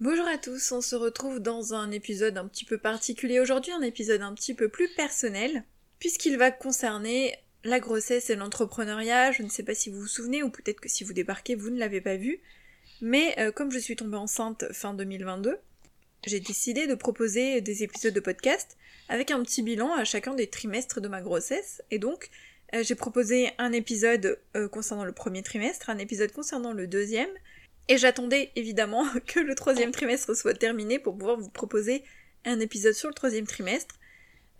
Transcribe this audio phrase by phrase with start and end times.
[0.00, 3.38] Bonjour à tous, on se retrouve dans un épisode un petit peu particulier.
[3.38, 5.62] Aujourd'hui, un épisode un petit peu plus personnel,
[5.98, 9.30] puisqu'il va concerner la grossesse et l'entrepreneuriat.
[9.32, 11.68] Je ne sais pas si vous vous souvenez, ou peut-être que si vous débarquez, vous
[11.68, 12.40] ne l'avez pas vu,
[13.02, 15.58] mais euh, comme je suis tombée enceinte fin 2022,
[16.26, 18.78] j'ai décidé de proposer des épisodes de podcast
[19.10, 22.30] avec un petit bilan à chacun des trimestres de ma grossesse, et donc
[22.72, 27.28] euh, j'ai proposé un épisode euh, concernant le premier trimestre, un épisode concernant le deuxième,
[27.90, 32.04] et j'attendais évidemment que le troisième trimestre soit terminé pour pouvoir vous proposer
[32.46, 33.96] un épisode sur le troisième trimestre.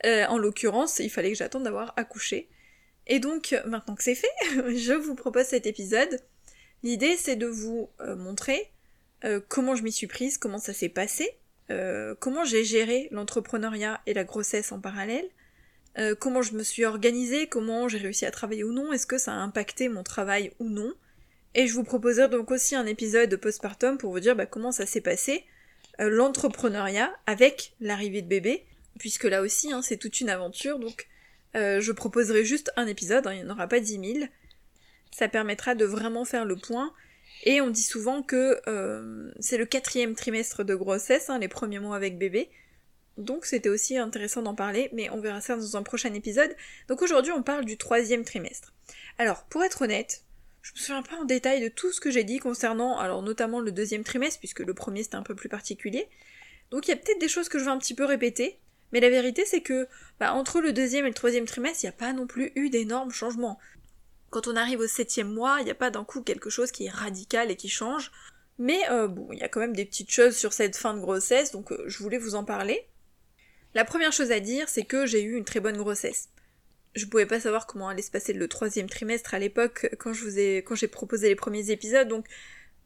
[0.04, 2.48] Euh, en l'occurrence, il fallait que j'attende d'avoir accouché.
[3.06, 4.28] Et donc, maintenant que c'est fait,
[4.76, 6.20] je vous propose cet épisode.
[6.82, 8.72] L'idée, c'est de vous euh, montrer
[9.24, 11.36] euh, comment je m'y suis prise, comment ça s'est passé,
[12.18, 15.28] comment j'ai géré l'entrepreneuriat et la grossesse en parallèle,
[16.18, 19.30] comment je me suis organisée, comment j'ai réussi à travailler ou non, est-ce que ça
[19.30, 20.92] a impacté mon travail ou non,
[21.54, 24.72] et je vous proposerai donc aussi un épisode de postpartum pour vous dire bah, comment
[24.72, 25.44] ça s'est passé,
[26.00, 28.64] euh, l'entrepreneuriat avec l'arrivée de bébé,
[28.98, 31.08] puisque là aussi hein, c'est toute une aventure, donc
[31.56, 34.30] euh, je proposerai juste un épisode, hein, il n'y en aura pas dix mille.
[35.10, 36.92] Ça permettra de vraiment faire le point.
[37.44, 41.78] Et on dit souvent que euh, c'est le quatrième trimestre de grossesse, hein, les premiers
[41.78, 42.50] mois avec bébé.
[43.16, 46.54] Donc c'était aussi intéressant d'en parler, mais on verra ça dans un prochain épisode.
[46.88, 48.72] Donc aujourd'hui on parle du troisième trimestre.
[49.18, 50.24] Alors pour être honnête,
[50.62, 53.60] je me souviens pas en détail de tout ce que j'ai dit concernant, alors notamment
[53.60, 56.08] le deuxième trimestre, puisque le premier c'était un peu plus particulier.
[56.70, 58.60] Donc il y a peut-être des choses que je vais un petit peu répéter,
[58.92, 59.88] mais la vérité c'est que
[60.18, 62.70] bah, entre le deuxième et le troisième trimestre, il n'y a pas non plus eu
[62.70, 63.58] d'énormes changements.
[64.30, 66.86] Quand on arrive au septième mois, il n'y a pas d'un coup quelque chose qui
[66.86, 68.12] est radical et qui change.
[68.58, 71.00] Mais euh, bon, il y a quand même des petites choses sur cette fin de
[71.00, 72.86] grossesse, donc euh, je voulais vous en parler.
[73.74, 76.28] La première chose à dire, c'est que j'ai eu une très bonne grossesse
[76.94, 80.24] je pouvais pas savoir comment allait se passer le troisième trimestre à l'époque quand je
[80.24, 82.26] vous ai quand j'ai proposé les premiers épisodes donc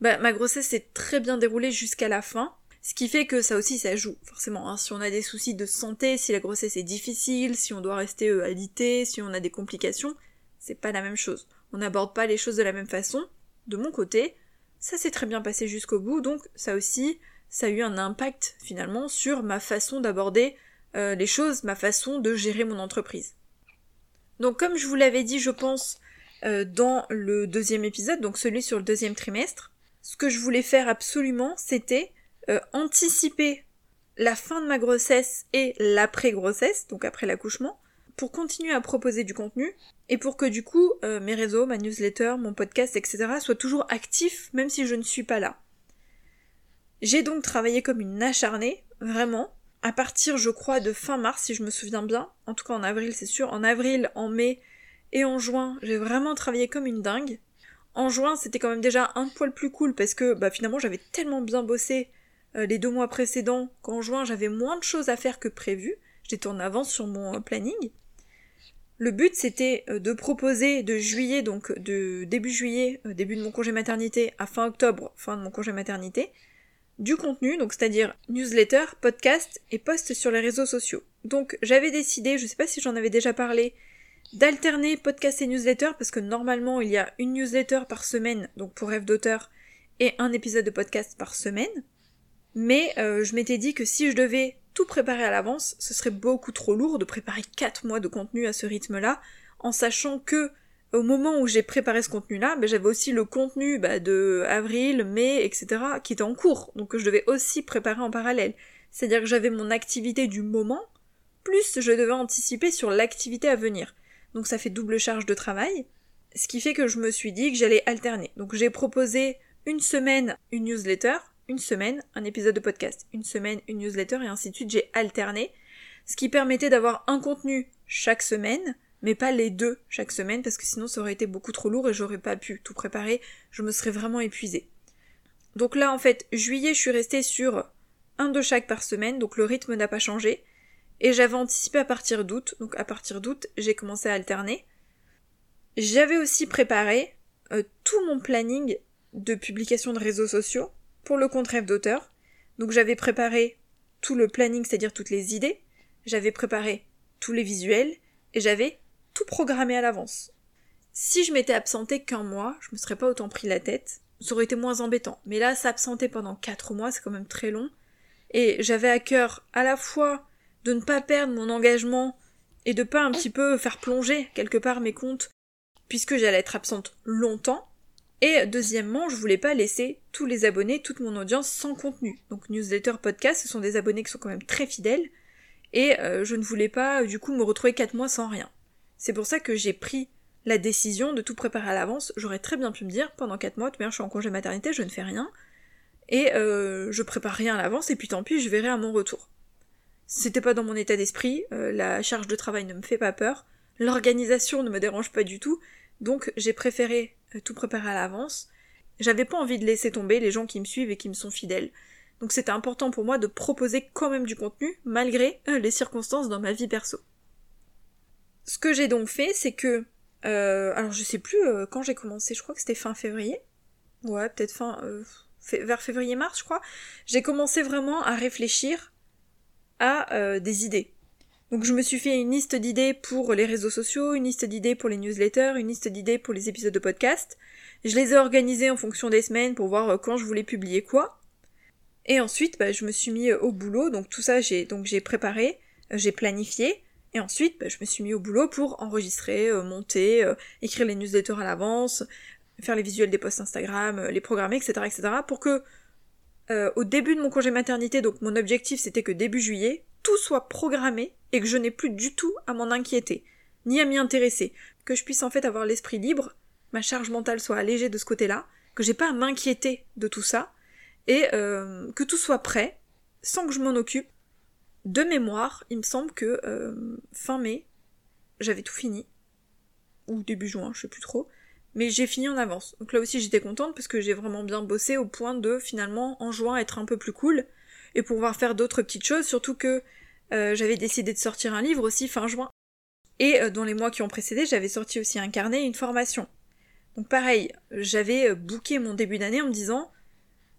[0.01, 2.55] bah, ma grossesse s'est très bien déroulée jusqu'à la fin.
[2.83, 4.77] Ce qui fait que ça aussi ça joue forcément hein.
[4.77, 7.97] si on a des soucis de santé si la grossesse est difficile si on doit
[7.97, 10.15] rester euh, alité si on a des complications
[10.59, 11.49] c'est pas la même chose.
[11.73, 13.27] On n'aborde pas les choses de la même façon.
[13.67, 14.37] De mon côté
[14.81, 17.19] ça s'est très bien passé jusqu'au bout donc ça aussi
[17.49, 20.57] ça a eu un impact finalement sur ma façon d'aborder
[20.95, 23.35] euh, les choses ma façon de gérer mon entreprise
[24.41, 25.99] donc comme je vous l'avais dit, je pense,
[26.45, 29.73] euh, dans le deuxième épisode, donc celui sur le deuxième trimestre,
[30.03, 32.13] ce que je voulais faire absolument, c'était
[32.51, 33.65] euh, anticiper
[34.17, 37.81] la fin de ma grossesse et l'après-grossesse, donc après l'accouchement,
[38.17, 39.75] pour continuer à proposer du contenu
[40.09, 43.27] et pour que du coup euh, mes réseaux, ma newsletter, mon podcast, etc.
[43.41, 45.59] soient toujours actifs même si je ne suis pas là.
[47.03, 49.53] J'ai donc travaillé comme une acharnée, vraiment,
[49.85, 52.31] à partir, je crois, de fin mars, si je me souviens bien.
[52.47, 53.53] En tout cas, en avril, c'est sûr.
[53.53, 54.59] En avril, en mai
[55.13, 57.39] et en juin, j'ai vraiment travaillé comme une dingue.
[57.95, 61.01] En juin, c'était quand même déjà un poil plus cool parce que, bah, finalement, j'avais
[61.13, 62.09] tellement bien bossé
[62.57, 65.97] euh, les deux mois précédents qu'en juin, j'avais moins de choses à faire que prévu.
[66.23, 67.91] J'étais en avance sur mon euh, planning.
[68.97, 73.51] Le but, c'était euh, de proposer de juillet, donc de début juillet, début de mon
[73.51, 76.33] congé maternité, à fin octobre, fin de mon congé maternité,
[76.99, 81.03] du contenu, donc c'est-à-dire newsletter, podcast et post sur les réseaux sociaux.
[81.25, 83.75] Donc j'avais décidé, je sais pas si j'en avais déjà parlé,
[84.33, 88.75] d'alterner podcast et newsletter parce que normalement il y a une newsletter par semaine, donc
[88.75, 89.51] pour rêve d'auteur,
[90.01, 91.85] et un épisode de podcast par semaine.
[92.55, 96.11] Mais euh, je m'étais dit que si je devais tout préparer à l'avance, ce serait
[96.11, 99.21] beaucoup trop lourd de préparer 4 mois de contenu à ce rythme-là,
[99.61, 100.51] en sachant que
[100.95, 105.05] au moment où j'ai préparé ce contenu-là, ben, j'avais aussi le contenu bah, de avril,
[105.05, 105.83] mai, etc.
[106.03, 108.55] qui était en cours, donc que je devais aussi préparer en parallèle.
[108.91, 110.83] C'est-à-dire que j'avais mon activité du moment,
[111.43, 113.95] plus je devais anticiper sur l'activité à venir.
[114.35, 115.87] Donc ça fait double charge de travail,
[116.35, 118.31] ce qui fait que je me suis dit que j'allais alterner.
[118.37, 121.17] Donc j'ai proposé une semaine une newsletter,
[121.49, 124.71] une semaine un épisode de podcast, une semaine une newsletter et ainsi de suite.
[124.71, 125.53] J'ai alterné,
[126.07, 130.57] ce qui permettait d'avoir un contenu chaque semaine, mais pas les deux chaque semaine parce
[130.57, 133.21] que sinon ça aurait été beaucoup trop lourd et j'aurais pas pu tout préparer,
[133.51, 134.67] je me serais vraiment épuisée.
[135.57, 137.71] Donc là en fait, juillet je suis restée sur
[138.17, 140.43] un de chaque par semaine, donc le rythme n'a pas changé,
[141.01, 144.65] et j'avais anticipé à partir d'août, donc à partir d'août j'ai commencé à alterner.
[145.77, 147.15] J'avais aussi préparé
[147.53, 148.79] euh, tout mon planning
[149.13, 150.71] de publication de réseaux sociaux
[151.05, 152.11] pour le compte rêve d'auteur.
[152.59, 153.59] Donc j'avais préparé
[154.01, 155.61] tout le planning, c'est-à-dire toutes les idées,
[156.07, 156.87] j'avais préparé
[157.21, 157.95] tous les visuels,
[158.33, 158.79] et j'avais
[159.15, 160.33] tout programmé à l'avance.
[160.93, 164.35] Si je m'étais absentée qu'un mois, je me serais pas autant pris la tête, ça
[164.35, 165.21] aurait été moins embêtant.
[165.27, 167.71] Mais là, s'absenter pendant quatre mois, c'est quand même très long.
[168.31, 170.27] Et j'avais à cœur à la fois
[170.65, 172.19] de ne pas perdre mon engagement
[172.65, 175.31] et de pas un petit peu faire plonger quelque part mes comptes,
[175.89, 177.69] puisque j'allais être absente longtemps.
[178.21, 182.19] Et deuxièmement, je voulais pas laisser tous les abonnés, toute mon audience sans contenu.
[182.31, 185.11] Donc newsletter, podcast, ce sont des abonnés qui sont quand même très fidèles.
[185.75, 188.49] Et euh, je ne voulais pas du coup me retrouver 4 mois sans rien.
[189.05, 190.09] C'est pour ça que j'ai pris
[190.47, 192.15] la décision de tout préparer à l'avance.
[192.17, 194.73] J'aurais très bien pu me dire pendant 4 mois, de je suis en congé maternité,
[194.73, 195.31] je ne fais rien.
[196.09, 198.95] Et euh, je prépare rien à l'avance et puis tant pis, je verrai à mon
[198.95, 199.29] retour.
[200.07, 203.13] C'était pas dans mon état d'esprit, euh, la charge de travail ne me fait pas
[203.13, 203.45] peur,
[203.79, 205.61] l'organisation ne me dérange pas du tout,
[206.01, 208.49] donc j'ai préféré euh, tout préparer à l'avance.
[209.01, 211.31] J'avais pas envie de laisser tomber les gens qui me suivent et qui me sont
[211.31, 211.73] fidèles.
[212.23, 216.31] Donc c'était important pour moi de proposer quand même du contenu, malgré euh, les circonstances
[216.31, 217.01] dans ma vie perso.
[218.45, 219.85] Ce que j'ai donc fait, c'est que...
[220.23, 221.39] alors je sais plus
[221.71, 223.39] quand j'ai commencé, je crois que c'était fin février.
[224.05, 224.81] Ouais, peut-être fin...
[225.53, 226.61] vers février-mars, je crois.
[227.07, 228.93] J'ai commencé vraiment à réfléchir
[229.79, 230.93] à euh, des idées.
[231.51, 234.75] Donc je me suis fait une liste d'idées pour les réseaux sociaux, une liste d'idées
[234.75, 237.39] pour les newsletters, une liste d'idées pour les épisodes de podcast.
[237.85, 240.83] Je les ai organisées en fonction des semaines pour voir euh, quand je voulais publier
[240.83, 241.21] quoi.
[242.07, 243.91] Et ensuite, bah, je me suis mis euh, au boulot.
[243.91, 245.59] Donc tout ça, j'ai donc j'ai préparé,
[245.91, 246.83] j'ai planifié.
[247.15, 250.31] Et ensuite, bah, je me suis mis au boulot pour enregistrer, monter,
[250.63, 252.05] écrire les newsletters à l'avance,
[252.61, 255.63] faire les visuels des posts Instagram, les programmer, etc., etc., pour que
[256.51, 260.17] euh, au début de mon congé maternité, donc mon objectif c'était que début juillet, tout
[260.19, 263.25] soit programmé et que je n'ai plus du tout à m'en inquiéter,
[263.65, 264.53] ni à m'y intéresser,
[264.85, 266.35] que je puisse en fait avoir l'esprit libre,
[266.73, 270.23] ma charge mentale soit allégée de ce côté-là, que j'ai pas à m'inquiéter de tout
[270.23, 270.53] ça,
[271.07, 272.79] et euh, que tout soit prêt,
[273.23, 274.09] sans que je m'en occupe.
[274.85, 277.65] De mémoire, il me semble que euh, fin mai,
[278.41, 279.07] j'avais tout fini,
[280.07, 281.29] ou début juin, je sais plus trop,
[281.75, 282.77] mais j'ai fini en avance.
[282.81, 286.23] Donc là aussi j'étais contente parce que j'ai vraiment bien bossé au point de finalement
[286.23, 287.47] en juin être un peu plus cool
[287.95, 289.83] et pouvoir faire d'autres petites choses, surtout que
[290.33, 292.51] euh, j'avais décidé de sortir un livre aussi fin juin.
[293.21, 295.75] Et euh, dans les mois qui ont précédé, j'avais sorti aussi un carnet et une
[295.75, 296.29] formation.
[296.97, 299.91] Donc pareil, j'avais booké mon début d'année en me disant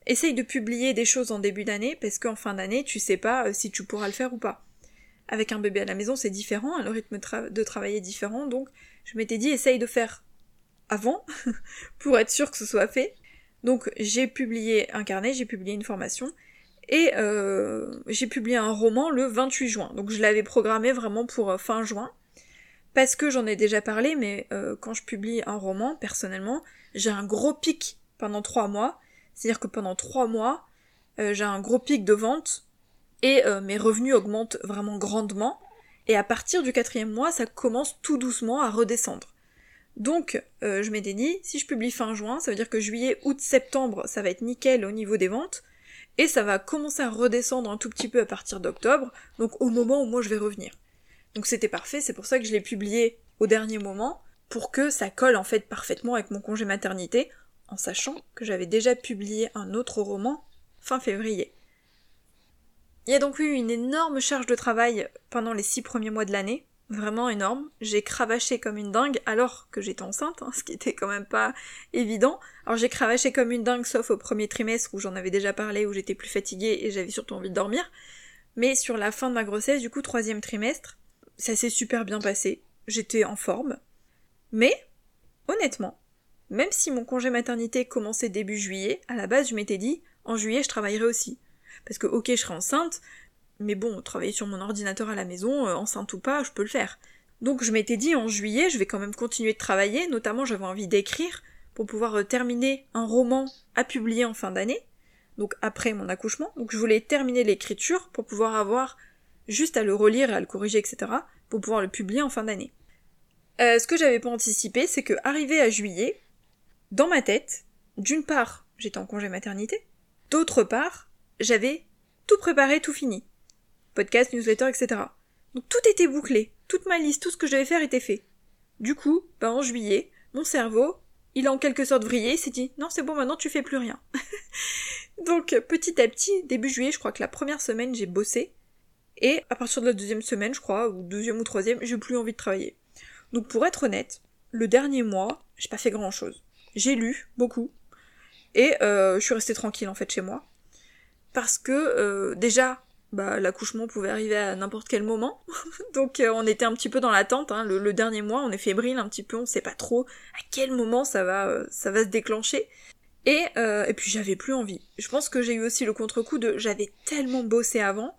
[0.06, 3.54] essaye de publier des choses en début d'année parce qu'en fin d'année tu sais pas
[3.54, 4.66] si tu pourras le faire ou pas.
[5.28, 7.20] Avec un bébé à la maison c'est différent, le rythme
[7.50, 8.70] de travail est différent, donc
[9.04, 10.24] je m'étais dit essaye de faire
[10.90, 11.26] avant
[12.00, 13.16] pour être sûr que ce soit fait.
[13.64, 16.32] Donc j'ai publié un carnet, j'ai publié une formation
[16.90, 19.92] et euh, j'ai publié un roman le 28 juin.
[19.96, 22.12] Donc je l'avais programmé vraiment pour euh, fin juin
[22.94, 26.64] parce que j'en ai déjà parlé, mais euh, quand je publie un roman, personnellement,
[26.94, 29.00] j'ai un gros pic pendant trois mois.
[29.36, 30.66] C'est-à-dire que pendant trois mois,
[31.18, 32.66] j'ai un gros pic de vente
[33.22, 35.60] et mes revenus augmentent vraiment grandement.
[36.08, 39.36] Et à partir du quatrième mois, ça commence tout doucement à redescendre.
[39.98, 43.20] Donc, euh, je m'étais dit, si je publie fin juin, ça veut dire que juillet,
[43.24, 45.64] août, septembre, ça va être nickel au niveau des ventes,
[46.18, 49.70] et ça va commencer à redescendre un tout petit peu à partir d'octobre, donc au
[49.70, 50.74] moment où moi je vais revenir.
[51.34, 54.90] Donc c'était parfait, c'est pour ça que je l'ai publié au dernier moment, pour que
[54.90, 57.30] ça colle en fait parfaitement avec mon congé maternité,
[57.68, 60.44] en sachant que j'avais déjà publié un autre roman
[60.80, 61.54] fin février.
[63.08, 66.26] Il y a donc eu une énorme charge de travail pendant les six premiers mois
[66.26, 67.70] de l'année, vraiment énorme.
[67.82, 71.26] J'ai cravaché comme une dingue alors que j'étais enceinte, hein, ce qui était quand même
[71.26, 71.54] pas
[71.94, 72.40] évident.
[72.66, 75.86] Alors j'ai cravaché comme une dingue sauf au premier trimestre où j'en avais déjà parlé,
[75.86, 77.92] où j'étais plus fatiguée et j'avais surtout envie de dormir.
[78.56, 80.98] Mais sur la fin de ma grossesse, du coup troisième trimestre,
[81.38, 82.64] ça s'est super bien passé.
[82.88, 83.78] J'étais en forme.
[84.52, 84.74] Mais,
[85.48, 86.00] honnêtement,
[86.50, 90.38] même si mon congé maternité commençait début juillet, à la base je m'étais dit, en
[90.38, 91.40] juillet je travaillerai aussi.
[91.86, 93.02] Parce que ok je serai enceinte,
[93.60, 96.64] mais bon, travailler sur mon ordinateur à la maison, euh, enceinte ou pas, je peux
[96.64, 97.00] le faire.
[97.42, 100.66] Donc je m'étais dit en juillet, je vais quand même continuer de travailler, notamment j'avais
[100.66, 101.44] envie d'écrire
[101.74, 104.80] pour pouvoir euh, terminer un roman à publier en fin d'année,
[105.38, 106.52] donc après mon accouchement.
[106.56, 108.98] Donc je voulais terminer l'écriture pour pouvoir avoir
[109.48, 111.12] juste à le relire et à le corriger, etc.,
[111.50, 112.74] pour pouvoir le publier en fin d'année.
[113.62, 116.20] Euh, ce que j'avais pas anticipé, c'est que arrivé à juillet,
[116.92, 117.66] dans ma tête,
[117.98, 119.86] d'une part, j'étais en congé maternité,
[120.30, 121.86] d'autre part, j'avais
[122.28, 123.26] tout préparé, tout fini
[123.96, 125.02] podcast, newsletter, etc.
[125.56, 128.24] Donc tout était bouclé, toute ma liste, tout ce que je devais faire était fait.
[128.80, 130.98] Du coup, ben en juillet, mon cerveau,
[131.34, 133.64] il a en quelque sorte vrillé, il s'est dit non c'est bon maintenant tu fais
[133.64, 134.00] plus rien.
[135.26, 138.54] Donc petit à petit, début juillet, je crois que la première semaine j'ai bossé,
[139.18, 142.18] et à partir de la deuxième semaine, je crois, ou deuxième ou troisième, j'ai plus
[142.18, 142.78] envie de travailler.
[143.32, 146.44] Donc pour être honnête, le dernier mois, j'ai pas fait grand chose.
[146.76, 147.72] J'ai lu beaucoup,
[148.56, 150.44] et euh, je suis restée tranquille en fait chez moi.
[151.34, 155.44] Parce que euh, déjà, bah, l'accouchement pouvait arriver à n'importe quel moment.
[155.94, 157.52] Donc euh, on était un petit peu dans l'attente.
[157.52, 157.66] Hein.
[157.66, 160.72] Le, dernier mois, on est fébrile un petit peu, on sait pas trop à quel
[160.72, 162.68] moment ça va, ça va se déclencher.
[163.28, 164.82] Et, et puis j'avais plus envie.
[165.00, 168.16] Je pense que j'ai eu aussi le contre-coup de j'avais tellement bossé avant.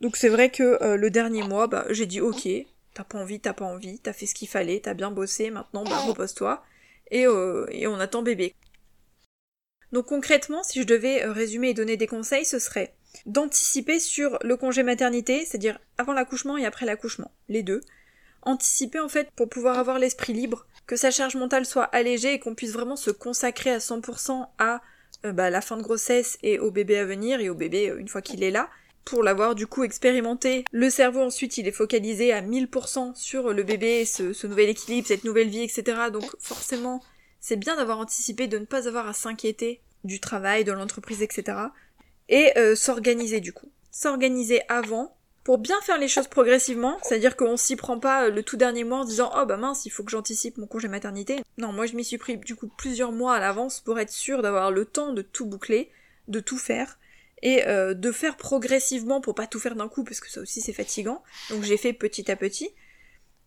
[0.00, 2.48] Donc c'est vrai que le dernier mois, bah, j'ai dit ok,
[2.92, 5.84] t'as pas envie, t'as pas envie, t'as fait ce qu'il fallait, t'as bien bossé, maintenant
[5.84, 6.64] bah repose-toi.
[7.10, 8.54] Et, et on attend bébé.
[9.92, 12.94] Donc concrètement, si je devais euh, résumer et donner des conseils, ce serait
[13.26, 17.80] d'anticiper sur le congé maternité, c'est-à-dire avant l'accouchement et après l'accouchement, les deux.
[18.42, 22.38] Anticiper en fait pour pouvoir avoir l'esprit libre, que sa charge mentale soit allégée et
[22.38, 24.82] qu'on puisse vraiment se consacrer à 100% à
[25.24, 27.98] euh, bah, la fin de grossesse et au bébé à venir et au bébé euh,
[27.98, 28.68] une fois qu'il est là.
[29.08, 33.62] Pour l'avoir du coup expérimenté, le cerveau ensuite il est focalisé à 1000% sur le
[33.62, 36.10] bébé, ce, nouvel équilibre, cette nouvelle vie, etc.
[36.12, 37.00] Donc forcément
[37.40, 41.56] c'est bien d'avoir anticipé, de ne pas avoir à s'inquiéter du travail, de l'entreprise, etc.
[42.28, 43.72] Et euh, s'organiser du coup.
[43.90, 48.42] S'organiser avant pour bien faire les choses progressivement, c'est-à-dire qu'on s'y prend pas euh, le
[48.42, 51.42] tout dernier mois en disant oh bah mince il faut que j'anticipe mon congé maternité.
[51.56, 54.42] Non, moi je m'y suis pris du coup plusieurs mois à l'avance pour être sûr
[54.42, 55.90] d'avoir le temps de tout boucler,
[56.28, 56.98] de tout faire
[57.42, 60.60] et euh, de faire progressivement pour pas tout faire d'un coup parce que ça aussi
[60.60, 61.22] c'est fatigant.
[61.50, 62.70] Donc j'ai fait petit à petit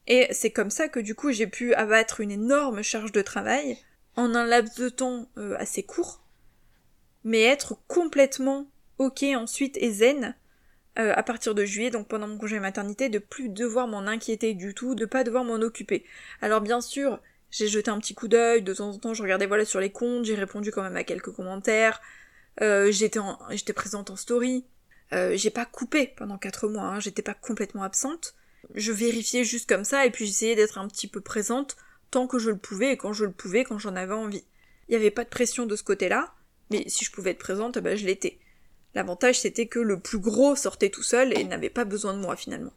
[0.07, 3.77] et c'est comme ça que du coup j'ai pu abattre une énorme charge de travail
[4.15, 6.23] en un laps de temps assez court
[7.23, 8.67] mais être complètement
[8.97, 10.35] ok ensuite et zen
[10.99, 14.53] euh, à partir de juillet, donc pendant mon congé maternité, de plus devoir m'en inquiéter
[14.53, 16.03] du tout, de pas devoir m'en occuper.
[16.41, 19.45] Alors bien sûr, j'ai jeté un petit coup d'œil, de temps en temps je regardais
[19.45, 22.01] voilà sur les comptes, j'ai répondu quand même à quelques commentaires,
[22.61, 24.65] euh, j'étais présente en story,
[25.13, 28.35] euh, j'ai pas coupé pendant quatre mois, hein, j'étais pas complètement absente,
[28.75, 31.77] je vérifiais juste comme ça et puis j'essayais d'être un petit peu présente
[32.11, 34.43] tant que je le pouvais et quand je le pouvais, quand j'en avais envie.
[34.89, 36.33] Il y avait pas de pression de ce côté-là,
[36.69, 38.37] mais si je pouvais être présente, bah, je l'étais.
[38.93, 42.35] L'avantage c'était que le plus gros sortait tout seul et n'avait pas besoin de moi
[42.35, 42.73] finalement.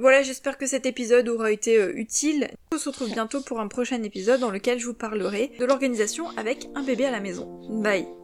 [0.00, 2.48] Voilà, j'espère que cet épisode aura été euh, utile.
[2.72, 6.30] On se retrouve bientôt pour un prochain épisode dans lequel je vous parlerai de l'organisation
[6.36, 7.46] avec un bébé à la maison.
[7.82, 8.17] Bye